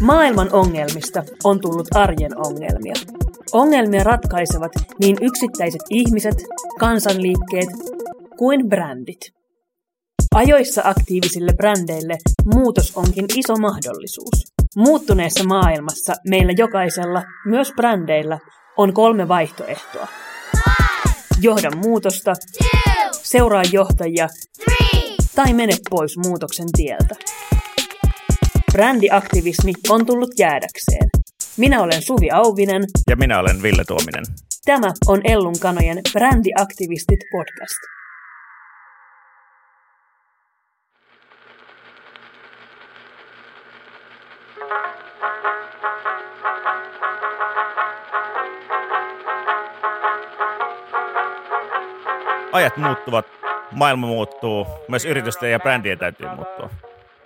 Maailman 0.00 0.52
ongelmista 0.52 1.22
on 1.44 1.60
tullut 1.60 1.86
arjen 1.94 2.46
ongelmia. 2.46 2.94
Ongelmia 3.52 4.04
ratkaisevat 4.04 4.72
niin 5.00 5.16
yksittäiset 5.20 5.80
ihmiset, 5.90 6.44
kansanliikkeet 6.78 7.68
kuin 8.38 8.68
brändit. 8.68 9.20
Ajoissa 10.34 10.82
aktiivisille 10.84 11.52
brändeille 11.56 12.16
muutos 12.54 12.96
onkin 12.96 13.26
iso 13.36 13.56
mahdollisuus. 13.56 14.52
Muuttuneessa 14.76 15.44
maailmassa 15.44 16.14
meillä 16.28 16.52
jokaisella, 16.56 17.22
myös 17.46 17.72
brändeillä, 17.76 18.38
on 18.76 18.92
kolme 18.92 19.28
vaihtoehtoa. 19.28 20.08
Johda 21.40 21.70
muutosta, 21.76 22.32
seuraa 23.12 23.62
johtajia 23.72 24.28
tai 25.34 25.52
mene 25.52 25.72
pois 25.90 26.16
muutoksen 26.26 26.66
tieltä. 26.76 27.14
Brändiaktivismi 28.72 29.72
on 29.88 30.06
tullut 30.06 30.30
jäädäkseen. 30.38 31.08
Minä 31.56 31.82
olen 31.82 32.02
Suvi 32.02 32.30
Auvinen. 32.30 32.82
Ja 33.10 33.16
minä 33.16 33.38
olen 33.38 33.62
Ville 33.62 33.84
Tuominen. 33.84 34.24
Tämä 34.64 34.92
on 35.06 35.20
Ellun 35.24 35.58
kanojen 35.60 36.00
Brändiaktivistit 36.12 37.20
podcast. 37.32 37.97
Ajat 52.58 52.76
muuttuvat, 52.76 53.26
maailma 53.72 54.06
muuttuu, 54.06 54.66
myös 54.88 55.04
yritysten 55.04 55.52
ja 55.52 55.58
brändien 55.58 55.98
täytyy 55.98 56.26
muuttua. 56.28 56.70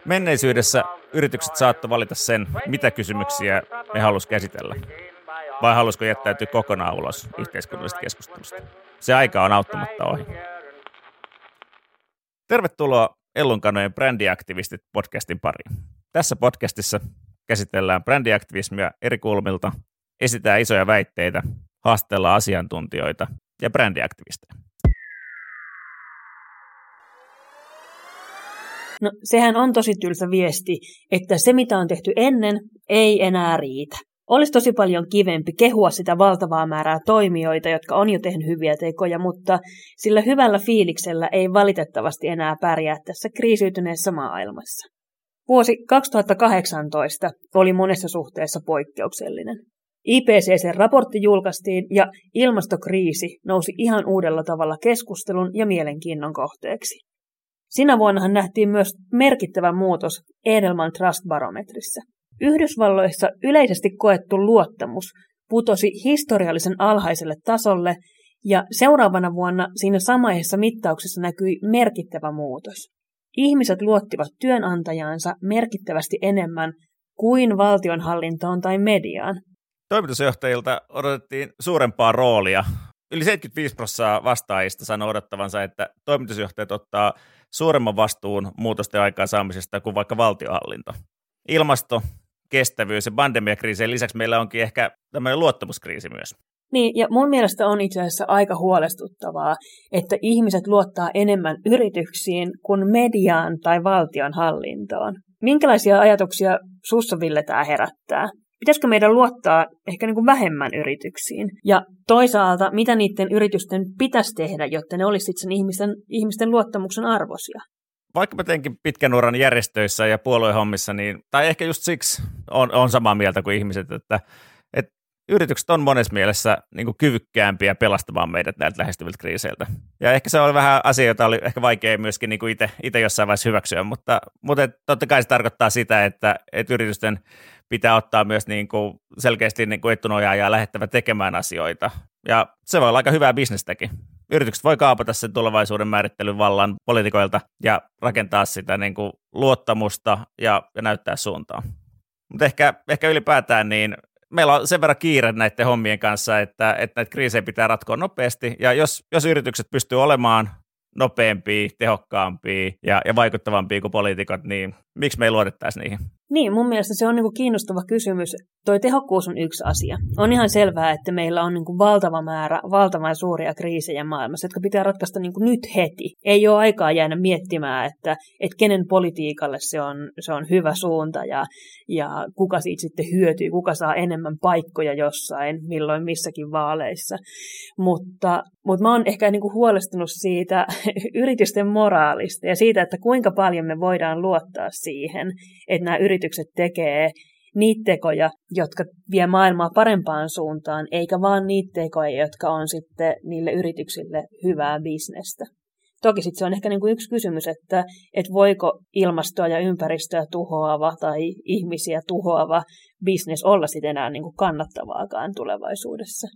Menneisyydessä 0.04 0.84
yritykset 1.12 1.56
saattoi 1.56 1.90
valita 1.90 2.14
sen, 2.14 2.48
mitä 2.66 2.90
kysymyksiä 2.90 3.62
ne 3.94 4.00
halusi 4.00 4.28
käsitellä. 4.28 4.74
Vai 5.62 5.74
halusiko 5.74 6.04
jättäytyä 6.04 6.46
kokonaan 6.46 6.94
ulos 6.94 7.28
yhteiskunnallisesta 7.38 8.00
keskustelusta. 8.00 8.56
Se 9.00 9.14
aika 9.14 9.44
on 9.44 9.52
auttamatta 9.52 10.04
ohi. 10.04 10.26
Tervetuloa 12.48 13.16
Ellunkanojen 13.34 13.94
brändiaktivistit 13.94 14.80
podcastin 14.92 15.40
pariin. 15.40 15.76
Tässä 16.12 16.36
podcastissa 16.36 17.00
käsitellään 17.48 18.04
brändiaktivismia 18.04 18.90
eri 19.02 19.18
kulmilta, 19.18 19.72
esitään 20.20 20.60
isoja 20.60 20.86
väitteitä, 20.86 21.42
haastellaan 21.84 22.36
asiantuntijoita 22.36 23.26
ja 23.62 23.70
brändiaktivisteja. 23.70 24.61
No 29.02 29.10
sehän 29.24 29.56
on 29.56 29.72
tosi 29.72 29.92
tylsä 30.00 30.30
viesti, 30.30 30.78
että 31.10 31.38
se 31.38 31.52
mitä 31.52 31.78
on 31.78 31.88
tehty 31.88 32.12
ennen 32.16 32.60
ei 32.88 33.24
enää 33.24 33.56
riitä. 33.56 33.96
Olisi 34.30 34.52
tosi 34.52 34.72
paljon 34.72 35.06
kivempi 35.12 35.52
kehua 35.58 35.90
sitä 35.90 36.18
valtavaa 36.18 36.66
määrää 36.66 36.98
toimijoita, 37.06 37.68
jotka 37.68 37.96
on 37.96 38.08
jo 38.08 38.18
tehnyt 38.22 38.46
hyviä 38.46 38.74
tekoja, 38.80 39.18
mutta 39.18 39.58
sillä 39.96 40.20
hyvällä 40.20 40.58
fiiliksellä 40.58 41.28
ei 41.32 41.52
valitettavasti 41.52 42.28
enää 42.28 42.56
pärjää 42.60 42.96
tässä 43.06 43.28
kriisiytyneessä 43.36 44.12
maailmassa. 44.12 44.88
Vuosi 45.48 45.76
2018 45.88 47.30
oli 47.54 47.72
monessa 47.72 48.08
suhteessa 48.08 48.60
poikkeuksellinen. 48.66 49.56
IPCC-raportti 50.06 51.22
julkaistiin 51.22 51.86
ja 51.90 52.06
ilmastokriisi 52.34 53.38
nousi 53.46 53.72
ihan 53.78 54.04
uudella 54.08 54.42
tavalla 54.44 54.76
keskustelun 54.82 55.50
ja 55.54 55.66
mielenkiinnon 55.66 56.32
kohteeksi. 56.32 57.11
Sinä 57.72 57.98
vuonnahan 57.98 58.32
nähtiin 58.32 58.68
myös 58.68 58.94
merkittävä 59.12 59.72
muutos 59.72 60.22
Edelman 60.44 60.92
Trust-barometrissä. 60.92 62.00
Yhdysvalloissa 62.40 63.28
yleisesti 63.42 63.90
koettu 63.98 64.38
luottamus 64.38 65.04
putosi 65.48 65.90
historiallisen 66.04 66.74
alhaiselle 66.78 67.34
tasolle 67.44 67.96
ja 68.44 68.64
seuraavana 68.70 69.32
vuonna 69.34 69.68
siinä 69.80 69.98
samaisessa 69.98 70.56
mittauksessa 70.56 71.20
näkyi 71.20 71.58
merkittävä 71.70 72.32
muutos. 72.32 72.88
Ihmiset 73.36 73.82
luottivat 73.82 74.28
työnantajaansa 74.40 75.34
merkittävästi 75.42 76.18
enemmän 76.22 76.72
kuin 77.18 77.56
valtionhallintoon 77.56 78.60
tai 78.60 78.78
mediaan. 78.78 79.40
Toimitusjohtajilta 79.88 80.80
odotettiin 80.88 81.48
suurempaa 81.60 82.12
roolia. 82.12 82.64
Yli 83.12 83.24
75 83.24 83.74
prosenttia 83.74 84.24
vastaajista 84.24 84.84
sanoi 84.84 85.08
odottavansa, 85.10 85.62
että 85.62 85.88
toimitusjohtajat 86.04 86.72
ottaa 86.72 87.12
suuremman 87.50 87.96
vastuun 87.96 88.52
muutosten 88.58 89.00
aikaansaamisesta 89.00 89.80
kuin 89.80 89.94
vaikka 89.94 90.16
valtiohallinto. 90.16 90.92
Ilmasto, 91.48 92.02
kestävyys 92.50 93.06
ja 93.06 93.12
pandemiakriisien 93.16 93.90
lisäksi 93.90 94.16
meillä 94.16 94.40
onkin 94.40 94.62
ehkä 94.62 94.90
tämmöinen 95.12 95.38
luottamuskriisi 95.38 96.08
myös. 96.08 96.34
Niin, 96.72 96.96
ja 96.96 97.06
mun 97.10 97.28
mielestä 97.28 97.66
on 97.66 97.80
itse 97.80 98.00
asiassa 98.00 98.24
aika 98.28 98.56
huolestuttavaa, 98.56 99.54
että 99.92 100.16
ihmiset 100.22 100.66
luottaa 100.66 101.10
enemmän 101.14 101.56
yrityksiin 101.66 102.50
kuin 102.62 102.90
mediaan 102.90 103.58
tai 103.62 103.84
valtion 103.84 104.32
hallintoon. 104.34 105.14
Minkälaisia 105.42 106.00
ajatuksia 106.00 106.58
sussa, 106.88 107.20
Ville, 107.20 107.42
tämä 107.42 107.64
herättää? 107.64 108.28
Pitäisikö 108.62 108.86
meidän 108.86 109.14
luottaa 109.14 109.66
ehkä 109.86 110.06
niin 110.06 110.14
kuin 110.14 110.26
vähemmän 110.26 110.70
yrityksiin? 110.74 111.50
Ja 111.64 111.82
toisaalta, 112.06 112.70
mitä 112.72 112.96
niiden 112.96 113.28
yritysten 113.32 113.82
pitäisi 113.98 114.34
tehdä, 114.34 114.66
jotta 114.66 114.96
ne 114.96 115.06
olisivat 115.06 115.36
sen 115.36 115.52
ihmisten, 115.52 115.90
ihmisten 116.08 116.50
luottamuksen 116.50 117.04
arvoisia? 117.04 117.60
Vaikka 118.14 118.36
mä 118.36 118.44
teenkin 118.44 118.76
pitkän 118.82 119.14
uran 119.14 119.34
järjestöissä 119.34 120.06
ja 120.06 120.18
puoluehommissa, 120.18 120.92
niin, 120.92 121.18
tai 121.30 121.48
ehkä 121.48 121.64
just 121.64 121.82
siksi 121.82 122.22
on, 122.50 122.74
on 122.74 122.90
samaa 122.90 123.14
mieltä 123.14 123.42
kuin 123.42 123.56
ihmiset, 123.56 123.82
että, 123.82 123.94
että 123.94 124.20
yritykset 125.28 125.70
on 125.70 125.80
monessa 125.80 126.12
mielessä 126.12 126.58
niin 126.74 126.84
kuin 126.84 126.96
kyvykkäämpiä 126.98 127.74
pelastamaan 127.74 128.30
meidät 128.30 128.58
näiltä 128.58 128.82
lähestyviltä 128.82 129.18
kriiseiltä. 129.18 129.66
Ja 130.00 130.12
ehkä 130.12 130.30
se 130.30 130.40
oli 130.40 130.54
vähän 130.54 130.80
asia, 130.84 131.06
jota 131.06 131.26
oli 131.26 131.38
ehkä 131.42 131.62
vaikea 131.62 131.98
myöskin 131.98 132.30
niin 132.30 132.38
kuin 132.38 132.56
itse 132.82 133.00
jossain 133.00 133.26
vaiheessa 133.26 133.48
hyväksyä, 133.48 133.82
mutta, 133.82 134.20
mutta 134.42 134.68
totta 134.86 135.06
kai 135.06 135.22
se 135.22 135.28
tarkoittaa 135.28 135.70
sitä, 135.70 136.04
että, 136.04 136.36
että 136.52 136.74
yritysten 136.74 137.20
pitää 137.68 137.96
ottaa 137.96 138.24
myös 138.24 138.46
niin 138.46 138.68
kuin 138.68 138.94
selkeästi 139.18 139.66
niin 139.66 139.80
kuin 139.80 139.92
etunojaa 139.92 140.34
ja 140.34 140.50
lähettävä 140.50 140.86
tekemään 140.86 141.34
asioita. 141.34 141.90
Ja 142.28 142.46
se 142.64 142.80
voi 142.80 142.88
olla 142.88 142.98
aika 142.98 143.10
hyvää 143.10 143.34
bisnestäkin. 143.34 143.90
Yritykset 144.32 144.64
voi 144.64 144.76
kaapata 144.76 145.12
sen 145.12 145.32
tulevaisuuden 145.32 145.88
määrittelyn 145.88 146.38
vallan 146.38 146.74
poliitikoilta 146.84 147.40
ja 147.62 147.82
rakentaa 148.02 148.44
sitä 148.44 148.78
niin 148.78 148.94
kuin 148.94 149.12
luottamusta 149.34 150.18
ja, 150.40 150.62
ja 150.74 150.82
näyttää 150.82 151.16
suuntaa. 151.16 151.62
Mutta 152.32 152.44
ehkä, 152.44 152.74
ehkä 152.88 153.08
ylipäätään 153.08 153.68
niin 153.68 153.96
meillä 154.32 154.54
on 154.54 154.66
sen 154.66 154.80
verran 154.80 154.96
kiire 154.96 155.32
näiden 155.32 155.66
hommien 155.66 155.98
kanssa, 155.98 156.40
että, 156.40 156.74
että 156.74 157.00
näitä 157.00 157.10
kriisejä 157.10 157.42
pitää 157.42 157.68
ratkoa 157.68 157.96
nopeasti. 157.96 158.56
Ja 158.58 158.72
jos, 158.72 159.04
jos 159.12 159.24
yritykset 159.24 159.70
pystyy 159.70 160.02
olemaan 160.02 160.50
nopeampia, 160.96 161.68
tehokkaampia 161.78 162.70
ja, 162.82 163.00
ja 163.04 163.14
vaikuttavampia 163.14 163.80
kuin 163.80 163.90
poliitikot, 163.90 164.44
niin 164.44 164.74
miksi 164.94 165.18
me 165.18 165.24
ei 165.24 165.30
luotettaisi 165.30 165.80
niihin? 165.80 165.98
Niin, 166.32 166.52
mun 166.52 166.68
mielestä 166.68 166.94
se 166.94 167.06
on 167.06 167.14
niin 167.14 167.24
kuin 167.24 167.34
kiinnostava 167.34 167.82
kysymys. 167.88 168.36
Toi 168.64 168.80
tehokkuus 168.80 169.28
on 169.28 169.38
yksi 169.38 169.64
asia. 169.66 169.96
On 170.16 170.32
ihan 170.32 170.48
selvää, 170.48 170.92
että 170.92 171.12
meillä 171.12 171.42
on 171.42 171.54
niin 171.54 171.64
kuin 171.64 171.78
valtava 171.78 172.22
määrä, 172.22 172.60
valtavan 172.70 173.16
suuria 173.16 173.54
kriisejä 173.54 174.04
maailmassa, 174.04 174.44
jotka 174.44 174.60
pitää 174.62 174.82
ratkaista 174.82 175.20
niin 175.20 175.32
kuin 175.32 175.44
nyt 175.44 175.60
heti. 175.76 176.14
Ei 176.24 176.48
ole 176.48 176.58
aikaa 176.58 176.92
jäädä 176.92 177.16
miettimään, 177.16 177.86
että, 177.86 178.16
että 178.40 178.56
kenen 178.58 178.84
politiikalle 178.88 179.56
se 179.60 179.80
on, 179.80 179.96
se 180.20 180.32
on 180.32 180.46
hyvä 180.50 180.74
suunta 180.74 181.24
ja, 181.24 181.44
ja 181.88 182.26
kuka 182.34 182.60
siitä 182.60 182.80
sitten 182.80 183.06
hyötyy, 183.12 183.50
kuka 183.50 183.74
saa 183.74 183.94
enemmän 183.94 184.36
paikkoja 184.40 184.94
jossain, 184.94 185.58
milloin 185.68 186.04
missäkin 186.04 186.50
vaaleissa. 186.50 187.16
Mutta, 187.78 188.42
mutta 188.66 188.82
mä 188.82 188.92
oon 188.92 189.02
ehkä 189.06 189.30
niin 189.30 189.42
kuin 189.42 189.54
huolestunut 189.54 190.10
siitä 190.10 190.66
yritysten 191.22 191.66
moraalista 191.66 192.46
ja 192.46 192.56
siitä, 192.56 192.82
että 192.82 192.96
kuinka 193.02 193.30
paljon 193.30 193.66
me 193.66 193.80
voidaan 193.80 194.22
luottaa 194.22 194.68
siihen, 194.70 195.32
että 195.68 195.84
nämä 195.84 195.96
yritykset 195.96 196.21
yritykset 196.22 196.46
tekee 196.56 197.10
niitä 197.54 197.82
tekoja, 197.84 198.30
jotka 198.50 198.84
vie 199.10 199.26
maailmaa 199.26 199.70
parempaan 199.74 200.30
suuntaan, 200.30 200.86
eikä 200.90 201.20
vaan 201.20 201.46
niitä 201.46 201.80
tekoja, 201.82 202.20
jotka 202.20 202.50
on 202.50 202.68
sitten 202.68 203.16
niille 203.24 203.52
yrityksille 203.52 204.24
hyvää 204.44 204.80
bisnestä. 204.80 205.44
Toki 206.02 206.22
sitten 206.22 206.38
se 206.38 206.44
on 206.44 206.52
ehkä 206.52 206.68
niin 206.68 206.80
kuin 206.80 206.92
yksi 206.92 207.08
kysymys, 207.10 207.46
että, 207.48 207.84
että 208.14 208.32
voiko 208.32 208.80
ilmastoa 208.92 209.48
ja 209.48 209.58
ympäristöä 209.58 210.24
tuhoava 210.30 210.92
tai 211.00 211.20
ihmisiä 211.44 212.00
tuhoava 212.08 212.62
bisnes 213.04 213.44
olla 213.44 213.66
sitten 213.66 213.90
enää 213.90 214.10
niin 214.10 214.22
kuin 214.22 214.36
kannattavaakaan 214.36 215.30
tulevaisuudessa. 215.36 216.26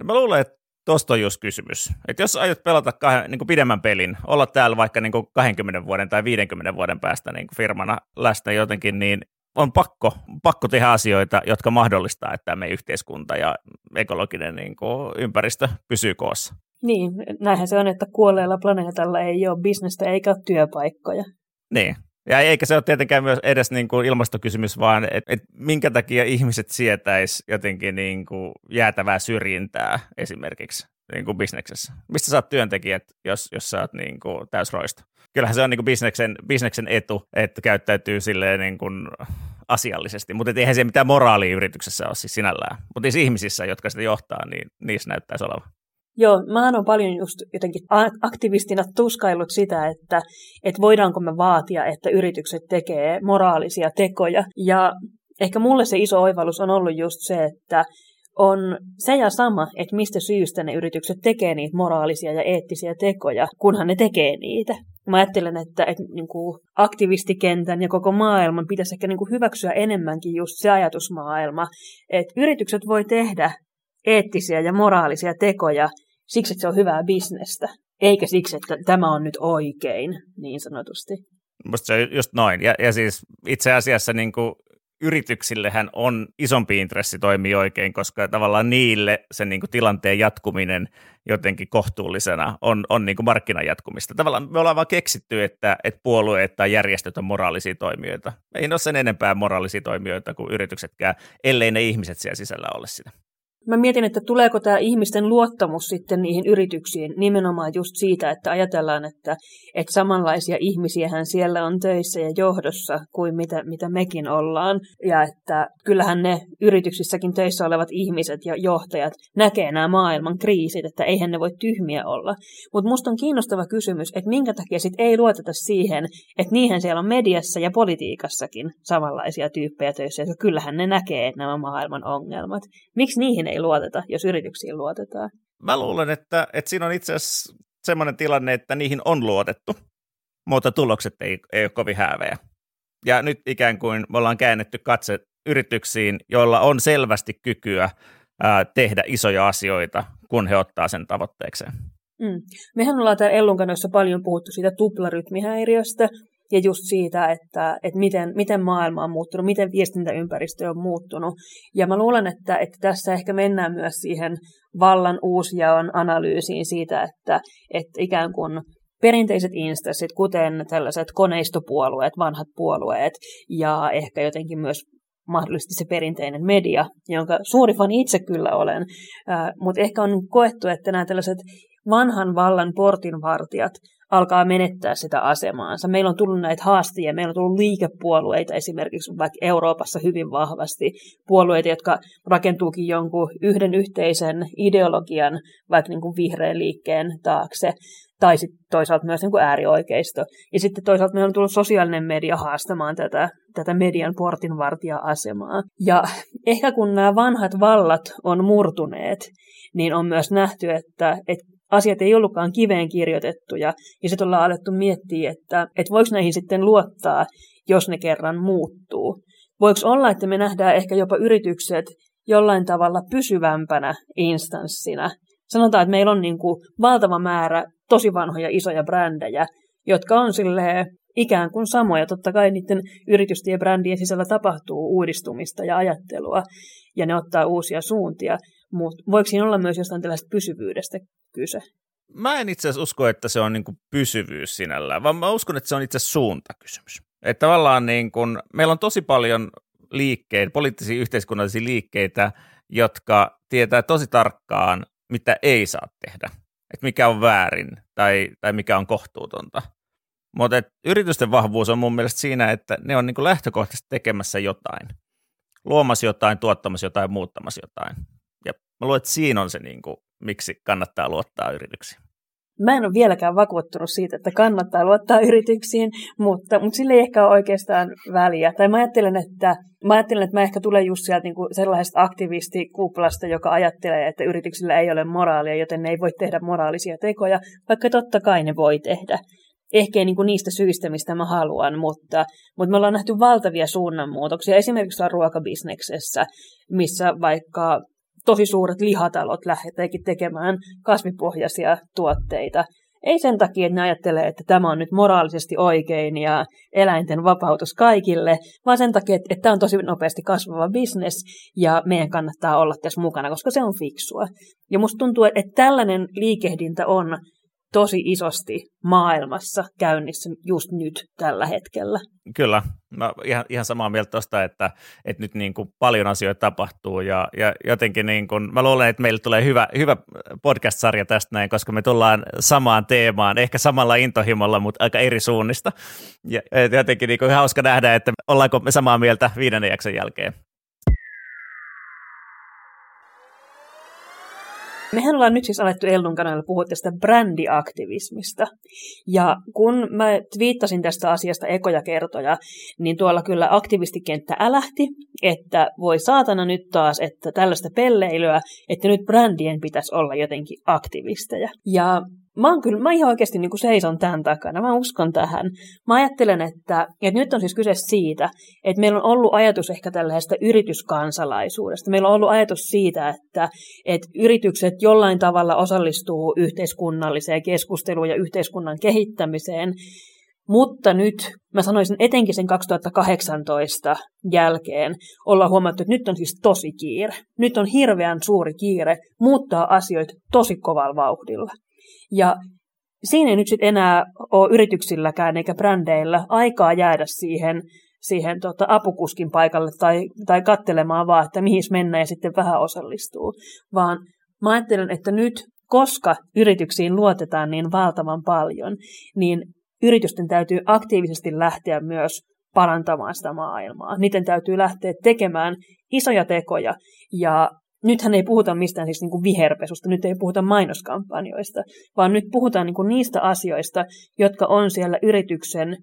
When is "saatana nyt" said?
355.98-356.60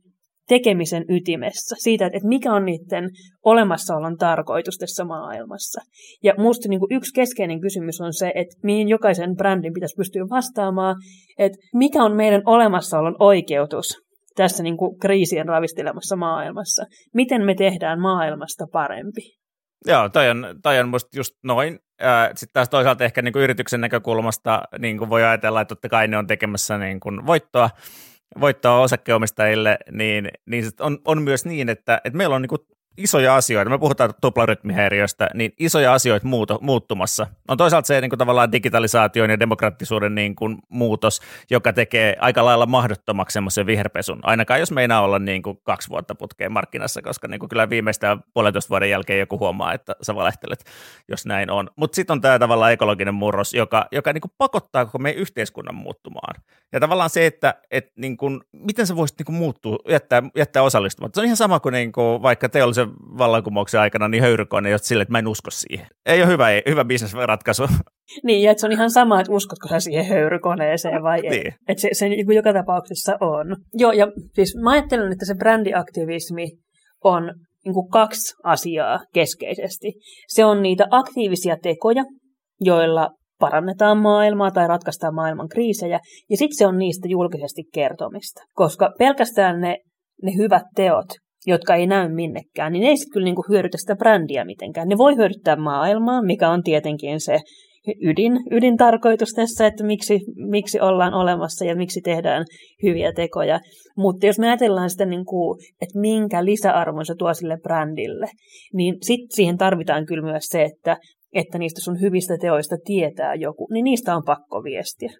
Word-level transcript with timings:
tekemisen 0.48 1.06
ytimessä, 1.10 1.76
siitä, 1.80 2.06
että 2.06 2.28
mikä 2.28 2.54
on 2.54 2.66
niiden 2.66 3.10
olemassaolon 3.44 4.18
tarkoitus 4.18 4.78
tässä 4.78 5.04
maailmassa. 5.04 5.82
Ja 6.24 6.34
minusta 6.38 6.70
niin 6.70 6.80
yksi 6.92 7.14
keskeinen 7.14 7.62
kysymys 7.62 8.02
on 8.02 8.14
se, 8.14 8.32
että 8.36 8.56
mihin 8.64 8.90
jokaisen 8.90 9.36
brändin 9.36 9.74
pitäisi 9.74 9.96
pystyä 9.98 10.24
vastaamaan, 10.30 10.96
että 11.38 11.58
mikä 11.74 12.04
on 12.04 12.16
meidän 12.16 12.42
olemassaolon 12.46 13.16
oikeutus 13.20 13.86
tässä 14.36 14.64
niin 14.64 14.78
kuin 14.78 15.00
kriisien 15.00 15.48
ravistelemassa 15.48 16.16
maailmassa. 16.16 16.86
Miten 17.14 17.46
me 17.46 17.56
tehdään 17.56 18.02
maailmasta 18.02 18.66
parempi? 18.72 19.43
Joo, 19.86 20.10
toi 20.10 20.30
on, 20.30 20.46
toi 20.64 20.80
on 20.80 20.90
musta 20.90 21.18
just 21.18 21.36
noin. 21.44 21.80
Sitten 22.36 22.54
taas 22.54 22.70
toisaalta 22.70 23.04
ehkä 23.04 23.22
niin 23.22 23.34
kuin 23.34 23.44
yrityksen 23.44 23.82
näkökulmasta 23.82 24.62
niin 24.80 24.98
kuin 24.98 25.10
voi 25.10 25.24
ajatella, 25.24 25.62
että 25.62 25.76
totta 25.76 25.90
kai 25.90 26.08
ne 26.08 26.18
on 26.18 26.28
tekemässä 26.28 26.78
niin 26.78 27.00
kuin 27.00 27.26
voittoa, 27.26 27.70
voittoa 28.40 28.80
osakkeenomistajille, 28.80 29.78
niin, 29.92 30.30
niin 30.46 30.66
on, 30.80 31.00
on 31.06 31.22
myös 31.22 31.46
niin, 31.46 31.70
että, 31.70 32.02
että 32.04 32.18
meillä 32.18 32.36
on 32.36 32.42
niin 32.42 32.50
kuin 32.50 32.62
isoja 32.98 33.36
asioita, 33.36 33.70
me 33.70 33.78
puhutaan 33.78 34.14
tuplarytmihäiriöstä, 34.22 35.30
niin 35.34 35.54
isoja 35.60 35.94
asioita 35.94 36.28
muuto, 36.28 36.60
muuttumassa. 36.62 37.28
On 37.48 37.58
toisaalta 37.58 37.88
se 37.88 38.02
niin 38.02 38.10
kuin 38.10 38.18
tavallaan 38.18 38.52
digitalisaation 38.52 39.30
ja 39.30 39.40
demokraattisuuden 39.40 40.16
niin 40.16 40.36
kuin 40.36 40.58
muutos, 40.70 41.22
joka 41.52 41.74
tekee 41.74 42.16
aika 42.20 42.46
lailla 42.46 42.66
mahdottomaksi 42.66 43.34
semmoisen 43.34 43.66
viherpesun, 43.66 44.20
ainakaan 44.24 44.60
jos 44.60 44.72
meinaa 44.72 45.02
olla 45.02 45.20
niin 45.20 45.44
kuin 45.44 45.60
kaksi 45.64 45.90
vuotta 45.90 46.16
putkeen 46.16 46.52
markkinassa, 46.52 47.02
koska 47.02 47.28
niin 47.28 47.40
kuin 47.40 47.50
kyllä 47.50 47.70
viimeistään 47.70 48.24
puolentoista 48.34 48.70
vuoden 48.70 48.90
jälkeen 48.90 49.20
joku 49.20 49.40
huomaa, 49.40 49.74
että 49.74 49.96
sä 50.02 50.16
valehtelet, 50.16 50.64
jos 51.08 51.26
näin 51.26 51.52
on. 51.52 51.70
Mutta 51.76 51.96
sitten 51.96 52.14
on 52.14 52.22
tämä 52.22 52.40
tavallaan 52.40 52.72
ekologinen 52.72 53.14
murros, 53.14 53.54
joka, 53.54 53.88
joka 53.92 54.14
niin 54.14 54.22
kuin 54.22 54.32
pakottaa 54.38 54.86
koko 54.86 54.98
meidän 54.98 55.22
yhteiskunnan 55.22 55.76
muuttumaan. 55.76 56.42
Ja 56.72 56.80
tavallaan 56.80 57.10
se, 57.10 57.26
että 57.26 57.56
et 57.72 57.92
niin 57.96 58.18
kuin, 58.18 58.42
miten 58.52 58.88
sä 58.88 58.96
voisit 58.96 59.20
niin 59.20 59.26
kuin 59.26 59.36
muuttua, 59.36 59.78
jättää, 59.90 60.24
jättää 60.36 60.64
osallistumatta. 60.64 61.16
Se 61.16 61.22
on 61.22 61.26
ihan 61.26 61.38
sama 61.38 61.60
kuin, 61.60 61.74
niin 61.74 61.92
kuin 61.92 62.22
vaikka 62.22 62.50
teollisen 62.50 62.83
toisen 62.86 63.18
vallankumouksen 63.18 63.82
aikana 63.82 64.08
niin 64.08 64.24
höyrykone, 64.24 64.70
jotta 64.70 64.88
sille, 64.88 65.02
että 65.02 65.12
mä 65.12 65.20
en 65.20 65.28
usko 65.28 65.52
siihen. 65.52 65.88
Ei 66.06 66.22
ole 66.22 66.32
hyvä, 66.32 66.48
hyvä 66.70 66.86
bisnesratkaisu. 66.86 67.64
Niin, 68.24 68.44
ja 68.44 68.52
että 68.52 68.62
se 68.62 68.68
on 68.68 68.72
ihan 68.72 68.90
sama, 68.90 69.20
että 69.20 69.32
uskotko 69.32 69.68
sä 69.68 69.80
siihen 69.80 70.06
höyrykoneeseen 70.06 71.04
vai 71.04 71.20
ei. 71.24 71.30
Niin. 71.30 71.54
Että 71.68 71.82
se, 71.82 71.90
se 71.94 72.10
niin 72.10 72.36
joka 72.36 72.54
tapauksessa 72.54 73.18
on. 73.22 73.56
Joo, 73.74 73.92
ja 73.92 74.08
siis 74.34 74.56
mä 74.64 74.72
ajattelen, 74.72 75.12
että 75.12 75.26
se 75.26 75.36
brändiaktivismi 75.36 76.48
on 77.04 77.34
niin 77.66 77.74
kuin 77.74 77.90
kaksi 77.90 78.36
asiaa 78.44 79.00
keskeisesti. 79.14 79.94
Se 80.28 80.46
on 80.46 80.62
niitä 80.62 80.88
aktiivisia 80.92 81.58
tekoja, 81.64 82.04
joilla 82.60 83.10
parannetaan 83.40 83.98
maailmaa 83.98 84.52
tai 84.52 84.68
ratkaistaan 84.68 85.16
maailman 85.16 85.50
kriisejä, 85.50 86.00
ja 86.30 86.38
sitten 86.38 86.58
se 86.58 86.68
on 86.68 86.78
niistä 86.78 87.08
julkisesti 87.08 87.64
kertomista. 87.74 88.42
Koska 88.54 88.94
pelkästään 89.00 89.62
ne, 89.62 89.78
ne 90.24 90.32
hyvät 90.38 90.64
teot 90.76 91.23
jotka 91.48 91.76
ei 91.76 91.88
näy 91.88 92.10
minnekään, 92.10 92.74
niin 92.74 92.84
ei 92.84 92.98
sitten 92.98 93.14
kyllä 93.14 93.26
niinku 93.26 93.46
hyödytä 93.50 93.78
sitä 93.78 93.96
brändiä 93.96 94.46
mitenkään. 94.46 94.88
Ne 94.88 94.98
voi 94.98 95.16
hyödyttää 95.16 95.56
maailmaa, 95.56 96.22
mikä 96.22 96.50
on 96.50 96.64
tietenkin 96.64 97.20
se 97.20 97.40
ydin, 98.02 98.40
ydintarkoitus 98.52 99.34
tässä, 99.34 99.68
että 99.68 99.84
miksi, 99.84 100.20
miksi 100.36 100.80
ollaan 100.80 101.14
olemassa 101.14 101.66
ja 101.66 101.76
miksi 101.76 102.02
tehdään 102.02 102.46
hyviä 102.84 103.14
tekoja. 103.14 103.60
Mutta 103.98 104.26
jos 104.26 104.40
me 104.40 104.48
ajatellaan 104.48 104.90
sitä, 104.90 105.06
niin 105.06 105.26
kuin, 105.26 105.60
että 105.82 106.00
minkä 106.00 106.46
lisäarvon 106.46 107.06
se 107.06 107.16
tuo 107.18 107.34
sille 107.34 107.58
brändille, 107.64 108.28
niin 108.74 108.96
sitten 109.02 109.36
siihen 109.36 109.58
tarvitaan 109.58 110.06
kyllä 110.06 110.24
myös 110.24 110.44
se, 110.46 110.64
että, 110.64 110.98
että 111.34 111.58
niistä 111.58 111.82
sun 111.82 112.02
hyvistä 112.02 112.38
teoista 112.42 112.76
tietää 112.86 113.36
joku, 113.36 113.68
niin 113.72 113.84
niistä 113.84 114.16
on 114.16 114.24
pakko 114.26 114.64
viestiä. 114.64 115.12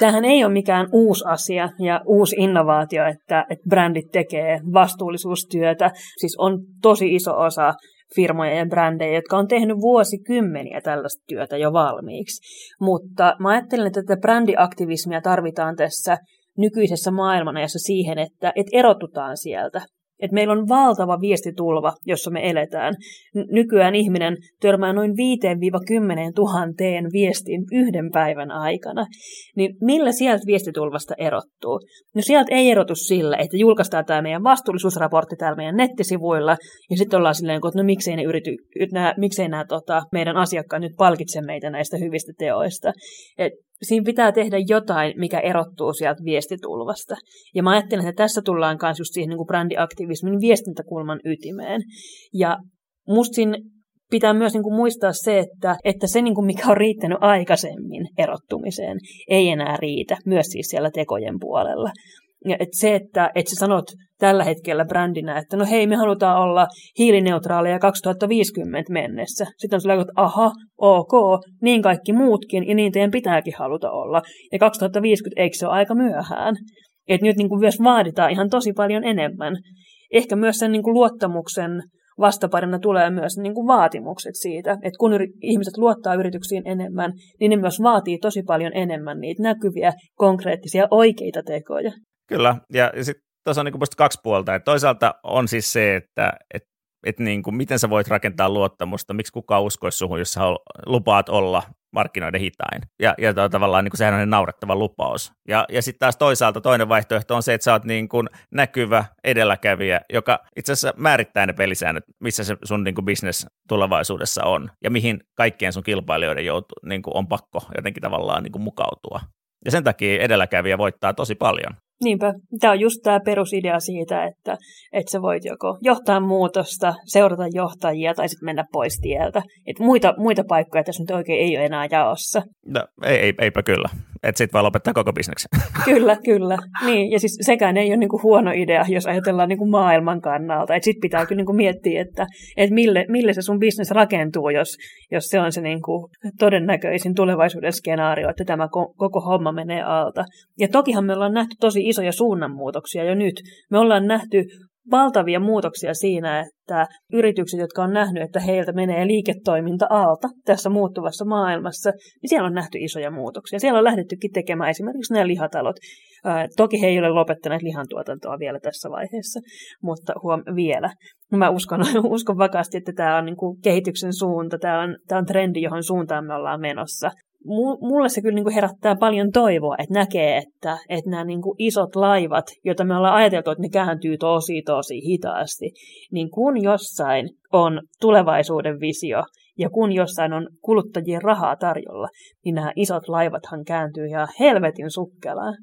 Tämähän 0.00 0.24
ei 0.24 0.44
ole 0.44 0.52
mikään 0.52 0.88
uusi 0.92 1.24
asia 1.26 1.68
ja 1.78 2.00
uusi 2.06 2.36
innovaatio, 2.38 3.06
että, 3.06 3.46
että 3.50 3.68
brändit 3.68 4.10
tekee 4.12 4.60
vastuullisuustyötä. 4.72 5.90
Siis 6.20 6.36
on 6.38 6.58
tosi 6.82 7.14
iso 7.14 7.36
osa 7.36 7.72
firmoja 8.14 8.54
ja 8.54 8.66
brändejä, 8.66 9.14
jotka 9.14 9.38
on 9.38 9.48
tehnyt 9.48 9.76
vuosikymmeniä 9.80 10.80
tällaista 10.80 11.24
työtä 11.28 11.56
jo 11.56 11.72
valmiiksi. 11.72 12.42
Mutta 12.80 13.36
mä 13.38 13.48
ajattelen, 13.48 13.86
että 13.86 14.02
tätä 14.02 14.20
brändiaktivismia 14.20 15.20
tarvitaan 15.20 15.76
tässä 15.76 16.18
nykyisessä 16.58 17.10
maailmanajassa 17.10 17.78
siihen, 17.78 18.18
että, 18.18 18.52
että 18.56 18.78
erotutaan 18.78 19.36
sieltä 19.36 19.80
että 20.22 20.34
meillä 20.34 20.52
on 20.52 20.68
valtava 20.68 21.20
viestitulva, 21.20 21.92
jossa 22.06 22.30
me 22.30 22.50
eletään. 22.50 22.94
Nykyään 23.34 23.94
ihminen 23.94 24.36
törmää 24.60 24.92
noin 24.92 25.10
5-10 25.10 25.14
tuhanteen 26.34 27.04
viestiin 27.12 27.64
yhden 27.72 28.10
päivän 28.12 28.50
aikana. 28.50 29.06
Niin 29.56 29.76
millä 29.80 30.12
sieltä 30.12 30.42
viestitulvasta 30.46 31.14
erottuu? 31.18 31.80
No 32.14 32.22
sieltä 32.22 32.54
ei 32.54 32.70
erotu 32.70 32.94
sillä, 32.94 33.36
että 33.36 33.56
julkaistaan 33.56 34.04
tämä 34.04 34.22
meidän 34.22 34.42
vastuullisuusraportti 34.42 35.36
täällä 35.36 35.56
meidän 35.56 35.76
nettisivuilla, 35.76 36.56
ja 36.90 36.96
sitten 36.96 37.16
ollaan 37.16 37.34
silleen, 37.34 37.56
että 37.56 37.78
no 37.78 37.84
miksei, 37.84 38.16
ne 38.16 38.22
yrity, 38.22 38.50
nää, 38.92 39.14
miksei 39.18 39.48
nämä 39.48 39.64
tota, 39.68 40.02
meidän 40.12 40.36
asiakkaat 40.36 40.82
nyt 40.82 40.92
palkitse 40.96 41.40
meitä 41.42 41.70
näistä 41.70 41.96
hyvistä 41.96 42.32
teoista. 42.38 42.92
Et 43.38 43.52
siinä 43.82 44.04
pitää 44.04 44.32
tehdä 44.32 44.56
jotain, 44.68 45.12
mikä 45.16 45.40
erottuu 45.40 45.92
sieltä 45.92 46.24
viestitulvasta. 46.24 47.14
Ja 47.54 47.62
mä 47.62 47.70
ajattelen, 47.70 48.06
että 48.06 48.22
tässä 48.22 48.42
tullaan 48.44 48.78
myös 48.82 48.98
just 48.98 49.14
siihen 49.14 49.28
niin 49.28 49.36
kuin 49.36 49.46
brändiaktivismin 49.46 50.40
viestintäkulman 50.40 51.20
ytimeen. 51.24 51.82
Ja 52.34 52.58
musta 53.08 53.34
siinä 53.34 53.58
pitää 54.10 54.34
myös 54.34 54.52
niin 54.52 54.62
kuin 54.62 54.76
muistaa 54.76 55.12
se, 55.12 55.38
että, 55.38 55.76
että 55.84 56.06
se 56.06 56.22
niin 56.22 56.34
kuin 56.34 56.46
mikä 56.46 56.70
on 56.70 56.76
riittänyt 56.76 57.18
aikaisemmin 57.20 58.08
erottumiseen, 58.18 58.98
ei 59.28 59.48
enää 59.48 59.76
riitä, 59.76 60.16
myös 60.26 60.46
siis 60.46 60.66
siellä 60.66 60.90
tekojen 60.90 61.40
puolella. 61.40 61.90
Ja 62.44 62.56
et 62.60 62.68
se, 62.72 62.94
että 62.94 63.30
et 63.34 63.46
sä 63.46 63.56
sanot 63.58 63.84
tällä 64.18 64.44
hetkellä 64.44 64.84
brändinä, 64.84 65.38
että 65.38 65.56
no 65.56 65.66
hei, 65.70 65.86
me 65.86 65.96
halutaan 65.96 66.42
olla 66.42 66.66
hiilineutraaleja 66.98 67.78
2050 67.78 68.92
mennessä. 68.92 69.46
Sitten 69.56 69.76
on 69.76 69.80
sillä 69.80 69.94
että 69.94 70.12
aha, 70.16 70.52
ok, 70.78 71.42
niin 71.62 71.82
kaikki 71.82 72.12
muutkin, 72.12 72.68
ja 72.68 72.74
niin 72.74 72.92
teidän 72.92 73.10
pitääkin 73.10 73.54
haluta 73.58 73.90
olla. 73.90 74.22
Ja 74.52 74.58
2050, 74.58 75.42
eikö 75.42 75.56
se 75.56 75.66
ole 75.66 75.74
aika 75.74 75.94
myöhään? 75.94 76.56
Että 77.08 77.26
nyt 77.26 77.36
niin 77.36 77.48
kuin 77.48 77.60
myös 77.60 77.78
vaaditaan 77.82 78.30
ihan 78.30 78.50
tosi 78.50 78.72
paljon 78.72 79.04
enemmän. 79.04 79.56
Ehkä 80.12 80.36
myös 80.36 80.58
sen 80.58 80.72
niin 80.72 80.82
kuin 80.82 80.94
luottamuksen 80.94 81.82
vastaparina 82.20 82.78
tulee 82.78 83.10
myös 83.10 83.38
niin 83.42 83.54
kuin 83.54 83.66
vaatimukset 83.66 84.34
siitä, 84.34 84.72
että 84.72 84.98
kun 84.98 85.12
ihmiset 85.42 85.76
luottaa 85.76 86.14
yrityksiin 86.14 86.62
enemmän, 86.66 87.12
niin 87.40 87.50
ne 87.50 87.56
myös 87.56 87.82
vaatii 87.82 88.18
tosi 88.18 88.42
paljon 88.42 88.72
enemmän 88.74 89.20
niitä 89.20 89.42
näkyviä, 89.42 89.92
konkreettisia, 90.14 90.88
oikeita 90.90 91.42
tekoja. 91.42 91.92
Kyllä, 92.30 92.56
ja 92.72 92.92
sitten 93.02 93.24
tuossa 93.44 93.60
on 93.60 93.64
niin 93.64 93.74
kaksi 93.96 94.20
puolta. 94.22 94.54
Et 94.54 94.64
toisaalta 94.64 95.14
on 95.22 95.48
siis 95.48 95.72
se, 95.72 95.96
että 95.96 96.32
et, 96.54 96.62
et 97.06 97.18
niin 97.18 97.42
kuin, 97.42 97.56
miten 97.56 97.78
sä 97.78 97.90
voit 97.90 98.08
rakentaa 98.08 98.48
luottamusta, 98.48 99.14
miksi 99.14 99.32
kukaan 99.32 99.62
uskoisi 99.62 99.98
suhun, 99.98 100.18
jos 100.18 100.32
sä 100.32 100.40
lupaat 100.86 101.28
olla 101.28 101.62
markkinoiden 101.92 102.40
hitain. 102.40 102.82
Ja, 103.02 103.14
ja 103.18 103.48
tavallaan 103.50 103.84
niin 103.84 103.90
kuin, 103.90 103.98
sehän 103.98 104.22
on 104.22 104.30
naurettava 104.30 104.76
lupaus. 104.76 105.32
Ja, 105.48 105.66
ja 105.68 105.82
sitten 105.82 105.98
taas 105.98 106.16
toisaalta 106.16 106.60
toinen 106.60 106.88
vaihtoehto 106.88 107.36
on 107.36 107.42
se, 107.42 107.54
että 107.54 107.64
sä 107.64 107.72
oot 107.72 107.84
niin 107.84 108.08
kuin 108.08 108.28
näkyvä 108.50 109.04
edelläkävijä, 109.24 110.00
joka 110.12 110.38
itse 110.56 110.72
asiassa 110.72 110.94
määrittää 110.96 111.46
ne 111.46 111.52
pelisäännöt, 111.52 112.04
missä 112.20 112.44
se 112.44 112.56
sun 112.64 112.84
niin 112.84 112.94
kuin 112.94 113.04
business 113.04 113.46
tulevaisuudessa 113.68 114.44
on 114.44 114.70
ja 114.84 114.90
mihin 114.90 115.20
kaikkien 115.34 115.72
sun 115.72 115.82
kilpailijoiden 115.82 116.46
joutuu, 116.46 116.76
niin 116.86 117.02
kuin 117.02 117.16
on 117.16 117.28
pakko 117.28 117.62
jotenkin 117.76 118.02
tavallaan 118.02 118.42
niin 118.42 118.52
kuin 118.52 118.62
mukautua. 118.62 119.20
Ja 119.64 119.70
sen 119.70 119.84
takia 119.84 120.22
edelläkävijä 120.22 120.78
voittaa 120.78 121.14
tosi 121.14 121.34
paljon. 121.34 121.76
Niinpä. 122.04 122.34
Tämä 122.60 122.72
on 122.72 122.80
just 122.80 123.00
tämä 123.02 123.20
perusidea 123.24 123.80
siitä, 123.80 124.24
että, 124.24 124.56
että 124.92 125.10
sä 125.10 125.22
voit 125.22 125.44
joko 125.44 125.78
johtaa 125.82 126.20
muutosta, 126.20 126.94
seurata 127.04 127.46
johtajia 127.52 128.14
tai 128.14 128.28
sitten 128.28 128.46
mennä 128.46 128.64
pois 128.72 128.98
tieltä. 129.00 129.42
Et 129.66 129.78
muita, 129.78 130.14
muita 130.16 130.44
paikkoja 130.48 130.84
tässä 130.84 131.02
nyt 131.02 131.10
oikein 131.10 131.40
ei 131.40 131.56
ole 131.56 131.64
enää 131.66 131.86
jaossa. 131.90 132.42
No, 132.66 132.86
ei, 133.04 133.16
ei, 133.16 133.32
eipä 133.38 133.62
kyllä. 133.62 133.88
Että 134.22 134.38
sitten 134.38 134.58
voi 134.58 134.62
lopettaa 134.62 134.94
koko 134.94 135.12
bisneksen. 135.12 135.48
Kyllä, 135.84 136.16
kyllä. 136.24 136.58
Niin, 136.86 137.10
ja 137.10 137.20
siis 137.20 137.38
sekään 137.40 137.76
ei 137.76 137.88
ole 137.88 137.96
niinku 137.96 138.20
huono 138.22 138.50
idea, 138.54 138.84
jos 138.88 139.06
ajatellaan 139.06 139.48
niinku 139.48 139.66
maailman 139.66 140.20
kannalta. 140.20 140.74
Sitten 140.80 141.00
pitää 141.00 141.26
kyllä 141.26 141.38
niinku 141.38 141.52
miettiä, 141.52 142.02
että 142.02 142.26
et 142.56 142.70
mille, 142.70 143.04
mille 143.08 143.32
se 143.32 143.42
sun 143.42 143.58
bisnes 143.58 143.90
rakentuu, 143.90 144.50
jos, 144.50 144.76
jos 145.10 145.24
se 145.24 145.40
on 145.40 145.52
se 145.52 145.60
niinku 145.60 146.10
todennäköisin 146.38 147.14
tulevaisuuden 147.14 147.72
skenaario, 147.72 148.30
että 148.30 148.44
tämä 148.44 148.68
koko 148.96 149.20
homma 149.20 149.52
menee 149.52 149.82
alta. 149.82 150.24
Ja 150.58 150.68
tokihan 150.68 151.04
me 151.04 151.12
ollaan 151.12 151.34
nähty 151.34 151.56
tosi 151.60 151.88
isoja 151.88 152.12
suunnanmuutoksia 152.12 153.04
jo 153.04 153.14
nyt. 153.14 153.42
Me 153.70 153.78
ollaan 153.78 154.06
nähty 154.06 154.44
valtavia 154.90 155.40
muutoksia 155.40 155.94
siinä, 155.94 156.40
että 156.40 156.86
yritykset, 157.12 157.60
jotka 157.60 157.82
on 157.82 157.92
nähnyt, 157.92 158.22
että 158.22 158.40
heiltä 158.40 158.72
menee 158.72 159.06
liiketoiminta 159.06 159.86
alta 159.90 160.28
tässä 160.44 160.70
muuttuvassa 160.70 161.24
maailmassa, 161.24 161.90
niin 161.90 162.28
siellä 162.28 162.46
on 162.46 162.54
nähty 162.54 162.78
isoja 162.78 163.10
muutoksia. 163.10 163.58
Siellä 163.58 163.78
on 163.78 163.84
lähdettykin 163.84 164.32
tekemään 164.32 164.70
esimerkiksi 164.70 165.12
nämä 165.12 165.26
lihatalot. 165.26 165.76
toki 166.56 166.80
he 166.80 166.86
ei 166.86 166.98
ole 166.98 167.08
lopettaneet 167.08 167.62
lihantuotantoa 167.62 168.38
vielä 168.38 168.60
tässä 168.60 168.90
vaiheessa, 168.90 169.40
mutta 169.82 170.12
huom, 170.22 170.42
vielä. 170.56 170.90
Mä 171.32 171.50
uskon, 171.50 171.80
uskon 172.16 172.38
vakaasti, 172.38 172.76
että 172.76 172.92
tämä 172.96 173.18
on 173.18 173.24
niin 173.24 173.36
kuin 173.36 173.60
kehityksen 173.60 174.12
suunta, 174.12 174.58
tämä 174.58 174.80
on, 174.80 174.96
tämä 175.08 175.18
on 175.18 175.26
trendi, 175.26 175.62
johon 175.62 175.84
suuntaan 175.84 176.26
me 176.26 176.34
ollaan 176.34 176.60
menossa 176.60 177.10
mulle 177.80 178.08
se 178.08 178.22
kyllä 178.22 178.34
niin 178.34 178.44
kuin 178.44 178.54
herättää 178.54 178.96
paljon 178.96 179.32
toivoa, 179.32 179.76
että 179.78 179.94
näkee, 179.94 180.36
että, 180.36 180.78
että 180.88 181.10
nämä 181.10 181.24
niin 181.24 181.42
kuin 181.42 181.54
isot 181.58 181.96
laivat, 181.96 182.44
joita 182.64 182.84
me 182.84 182.96
ollaan 182.96 183.14
ajateltu, 183.14 183.50
että 183.50 183.62
ne 183.62 183.68
kääntyy 183.68 184.18
tosi 184.18 184.62
tosi 184.62 184.94
hitaasti, 185.06 185.72
niin 186.12 186.30
kun 186.30 186.62
jossain 186.62 187.28
on 187.52 187.82
tulevaisuuden 188.00 188.80
visio 188.80 189.22
ja 189.58 189.70
kun 189.70 189.92
jossain 189.92 190.32
on 190.32 190.48
kuluttajien 190.62 191.22
rahaa 191.22 191.56
tarjolla, 191.56 192.08
niin 192.44 192.54
nämä 192.54 192.72
isot 192.76 193.08
laivathan 193.08 193.64
kääntyy 193.64 194.06
ihan 194.06 194.28
helvetin 194.40 194.90
sukkelaan. 194.90 195.56